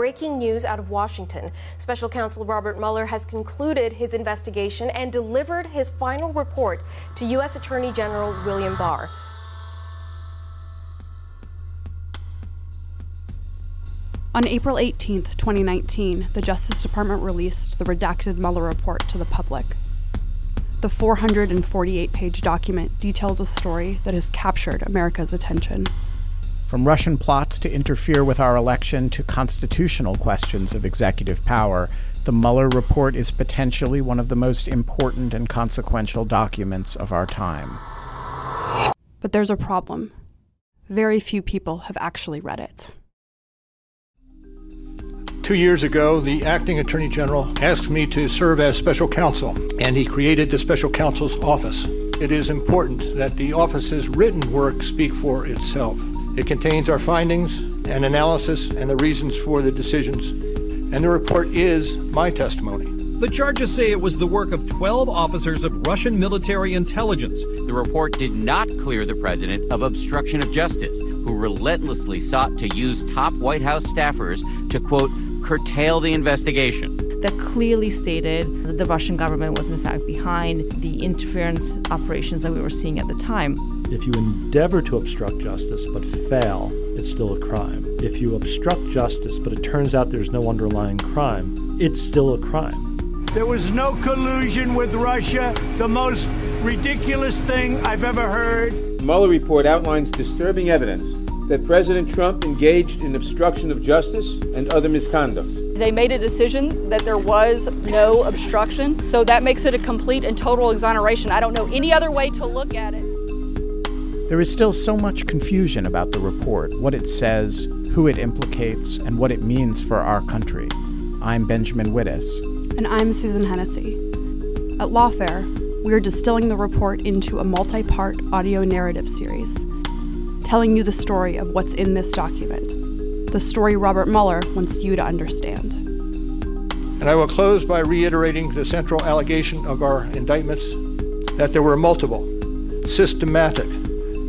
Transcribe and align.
Breaking 0.00 0.38
news 0.38 0.64
out 0.64 0.78
of 0.78 0.88
Washington. 0.88 1.52
Special 1.76 2.08
counsel 2.08 2.46
Robert 2.46 2.78
Mueller 2.78 3.04
has 3.04 3.26
concluded 3.26 3.92
his 3.92 4.14
investigation 4.14 4.88
and 4.88 5.12
delivered 5.12 5.66
his 5.66 5.90
final 5.90 6.32
report 6.32 6.80
to 7.16 7.26
U.S. 7.26 7.54
Attorney 7.54 7.92
General 7.92 8.34
William 8.46 8.74
Barr. 8.76 9.08
On 14.34 14.46
April 14.46 14.78
18, 14.78 15.22
2019, 15.22 16.28
the 16.32 16.40
Justice 16.40 16.82
Department 16.82 17.22
released 17.22 17.78
the 17.78 17.84
redacted 17.84 18.38
Mueller 18.38 18.62
report 18.62 19.00
to 19.08 19.18
the 19.18 19.26
public. 19.26 19.66
The 20.80 20.88
448 20.88 22.12
page 22.12 22.40
document 22.40 22.98
details 23.00 23.38
a 23.38 23.44
story 23.44 24.00
that 24.04 24.14
has 24.14 24.30
captured 24.30 24.82
America's 24.82 25.34
attention. 25.34 25.84
From 26.70 26.86
Russian 26.86 27.18
plots 27.18 27.58
to 27.58 27.72
interfere 27.72 28.22
with 28.22 28.38
our 28.38 28.54
election 28.54 29.10
to 29.10 29.24
constitutional 29.24 30.14
questions 30.14 30.72
of 30.72 30.84
executive 30.84 31.44
power, 31.44 31.90
the 32.22 32.30
Mueller 32.30 32.68
report 32.68 33.16
is 33.16 33.32
potentially 33.32 34.00
one 34.00 34.20
of 34.20 34.28
the 34.28 34.36
most 34.36 34.68
important 34.68 35.34
and 35.34 35.48
consequential 35.48 36.24
documents 36.24 36.94
of 36.94 37.10
our 37.10 37.26
time. 37.26 37.70
But 39.20 39.32
there's 39.32 39.50
a 39.50 39.56
problem. 39.56 40.12
Very 40.88 41.18
few 41.18 41.42
people 41.42 41.78
have 41.78 41.96
actually 42.00 42.40
read 42.40 42.60
it. 42.60 42.92
Two 45.42 45.56
years 45.56 45.82
ago, 45.82 46.20
the 46.20 46.44
acting 46.44 46.78
attorney 46.78 47.08
general 47.08 47.52
asked 47.60 47.90
me 47.90 48.06
to 48.06 48.28
serve 48.28 48.60
as 48.60 48.78
special 48.78 49.08
counsel, 49.08 49.56
and 49.82 49.96
he 49.96 50.04
created 50.04 50.52
the 50.52 50.58
special 50.58 50.88
counsel's 50.88 51.36
office. 51.42 51.86
It 52.20 52.30
is 52.30 52.48
important 52.48 53.16
that 53.16 53.36
the 53.36 53.54
office's 53.54 54.08
written 54.08 54.52
work 54.52 54.84
speak 54.84 55.12
for 55.14 55.48
itself. 55.48 56.00
It 56.36 56.46
contains 56.46 56.88
our 56.88 56.98
findings 56.98 57.58
and 57.86 58.04
analysis 58.04 58.70
and 58.70 58.88
the 58.88 58.96
reasons 58.96 59.36
for 59.36 59.62
the 59.62 59.72
decisions. 59.72 60.30
And 60.30 61.04
the 61.04 61.08
report 61.08 61.48
is 61.48 61.96
my 61.96 62.30
testimony. 62.30 62.86
The 63.20 63.28
charges 63.28 63.74
say 63.74 63.90
it 63.90 64.00
was 64.00 64.16
the 64.16 64.26
work 64.26 64.52
of 64.52 64.66
12 64.68 65.08
officers 65.08 65.64
of 65.64 65.86
Russian 65.86 66.18
military 66.18 66.72
intelligence. 66.72 67.42
The 67.42 67.72
report 67.72 68.12
did 68.12 68.32
not 68.32 68.68
clear 68.78 69.04
the 69.04 69.14
president 69.14 69.70
of 69.70 69.82
obstruction 69.82 70.42
of 70.42 70.52
justice, 70.52 70.98
who 70.98 71.36
relentlessly 71.36 72.20
sought 72.20 72.56
to 72.58 72.68
use 72.76 73.04
top 73.12 73.34
White 73.34 73.60
House 73.62 73.84
staffers 73.86 74.40
to, 74.70 74.80
quote, 74.80 75.10
curtail 75.42 76.00
the 76.00 76.14
investigation. 76.14 77.09
That 77.20 77.38
clearly 77.38 77.90
stated 77.90 78.64
that 78.64 78.78
the 78.78 78.86
Russian 78.86 79.18
government 79.18 79.58
was, 79.58 79.68
in 79.68 79.76
fact, 79.76 80.06
behind 80.06 80.72
the 80.80 81.02
interference 81.02 81.78
operations 81.90 82.40
that 82.42 82.52
we 82.52 82.62
were 82.62 82.70
seeing 82.70 82.98
at 82.98 83.08
the 83.08 83.14
time. 83.14 83.58
If 83.90 84.06
you 84.06 84.12
endeavor 84.14 84.80
to 84.80 84.96
obstruct 84.96 85.38
justice 85.38 85.84
but 85.84 86.02
fail, 86.02 86.72
it's 86.96 87.10
still 87.10 87.34
a 87.34 87.38
crime. 87.38 87.84
If 88.02 88.22
you 88.22 88.36
obstruct 88.36 88.88
justice 88.90 89.38
but 89.38 89.52
it 89.52 89.62
turns 89.62 89.94
out 89.94 90.08
there's 90.08 90.30
no 90.30 90.48
underlying 90.48 90.96
crime, 90.96 91.76
it's 91.78 92.00
still 92.00 92.32
a 92.32 92.38
crime. 92.38 93.26
There 93.34 93.46
was 93.46 93.70
no 93.70 93.96
collusion 94.02 94.74
with 94.74 94.94
Russia, 94.94 95.54
the 95.76 95.88
most 95.88 96.26
ridiculous 96.62 97.38
thing 97.42 97.84
I've 97.86 98.04
ever 98.04 98.30
heard. 98.30 98.72
The 98.72 99.02
Mueller 99.02 99.28
report 99.28 99.66
outlines 99.66 100.10
disturbing 100.10 100.70
evidence 100.70 101.04
that 101.48 101.66
President 101.66 102.14
Trump 102.14 102.44
engaged 102.44 103.02
in 103.02 103.14
obstruction 103.14 103.70
of 103.70 103.82
justice 103.82 104.38
and 104.54 104.72
other 104.72 104.88
misconduct. 104.88 105.59
They 105.80 105.90
made 105.90 106.12
a 106.12 106.18
decision 106.18 106.90
that 106.90 107.06
there 107.06 107.16
was 107.16 107.66
no 107.84 108.24
obstruction, 108.24 109.08
so 109.08 109.24
that 109.24 109.42
makes 109.42 109.64
it 109.64 109.72
a 109.72 109.78
complete 109.78 110.24
and 110.26 110.36
total 110.36 110.72
exoneration. 110.72 111.30
I 111.30 111.40
don't 111.40 111.56
know 111.56 111.66
any 111.72 111.90
other 111.90 112.10
way 112.10 112.28
to 112.32 112.44
look 112.44 112.74
at 112.74 112.92
it. 112.92 114.28
There 114.28 114.42
is 114.42 114.52
still 114.52 114.74
so 114.74 114.94
much 114.94 115.26
confusion 115.26 115.86
about 115.86 116.12
the 116.12 116.20
report, 116.20 116.78
what 116.78 116.94
it 116.94 117.08
says, 117.08 117.64
who 117.94 118.08
it 118.08 118.18
implicates, 118.18 118.98
and 118.98 119.16
what 119.16 119.32
it 119.32 119.42
means 119.42 119.82
for 119.82 119.96
our 120.00 120.20
country. 120.26 120.68
I'm 121.22 121.46
Benjamin 121.46 121.94
Wittes. 121.94 122.42
And 122.76 122.86
I'm 122.86 123.14
Susan 123.14 123.44
Hennessy. 123.44 123.94
At 124.80 124.90
Lawfare, 124.90 125.82
we 125.82 125.94
are 125.94 126.00
distilling 126.00 126.48
the 126.48 126.58
report 126.58 127.00
into 127.06 127.38
a 127.38 127.44
multi 127.44 127.82
part 127.82 128.16
audio 128.34 128.64
narrative 128.64 129.08
series, 129.08 129.56
telling 130.44 130.76
you 130.76 130.82
the 130.82 130.92
story 130.92 131.38
of 131.38 131.52
what's 131.52 131.72
in 131.72 131.94
this 131.94 132.12
document, 132.12 132.89
the 133.30 133.40
story 133.40 133.76
Robert 133.76 134.08
Mueller 134.08 134.40
wants 134.54 134.82
you 134.82 134.96
to 134.96 135.02
understand. 135.02 135.74
And 135.74 137.08
I 137.08 137.14
will 137.14 137.28
close 137.28 137.64
by 137.64 137.78
reiterating 137.78 138.52
the 138.52 138.64
central 138.64 139.04
allegation 139.04 139.64
of 139.66 139.82
our 139.82 140.04
indictments 140.06 140.68
that 141.36 141.52
there 141.52 141.62
were 141.62 141.76
multiple, 141.76 142.26
systematic, 142.86 143.68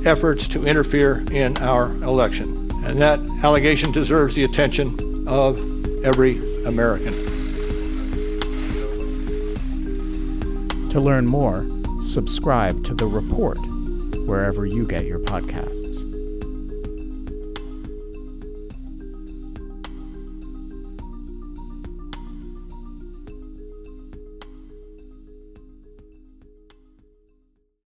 efforts 0.06 0.48
to 0.50 0.66
interfere 0.66 1.26
in 1.32 1.58
our 1.58 1.92
election. 2.04 2.72
And 2.84 3.02
that 3.02 3.20
allegation 3.44 3.92
deserves 3.92 4.36
the 4.36 4.44
attention 4.44 5.28
of 5.28 5.58
every 6.06 6.38
American. 6.66 7.14
To 10.90 11.00
learn 11.00 11.26
more, 11.26 11.66
subscribe 12.02 12.84
to 12.86 12.94
The 12.94 13.08
Report 13.08 13.58
wherever 14.26 14.66
you 14.66 14.86
get 14.86 15.06
your 15.06 15.20
podcasts. 15.20 16.21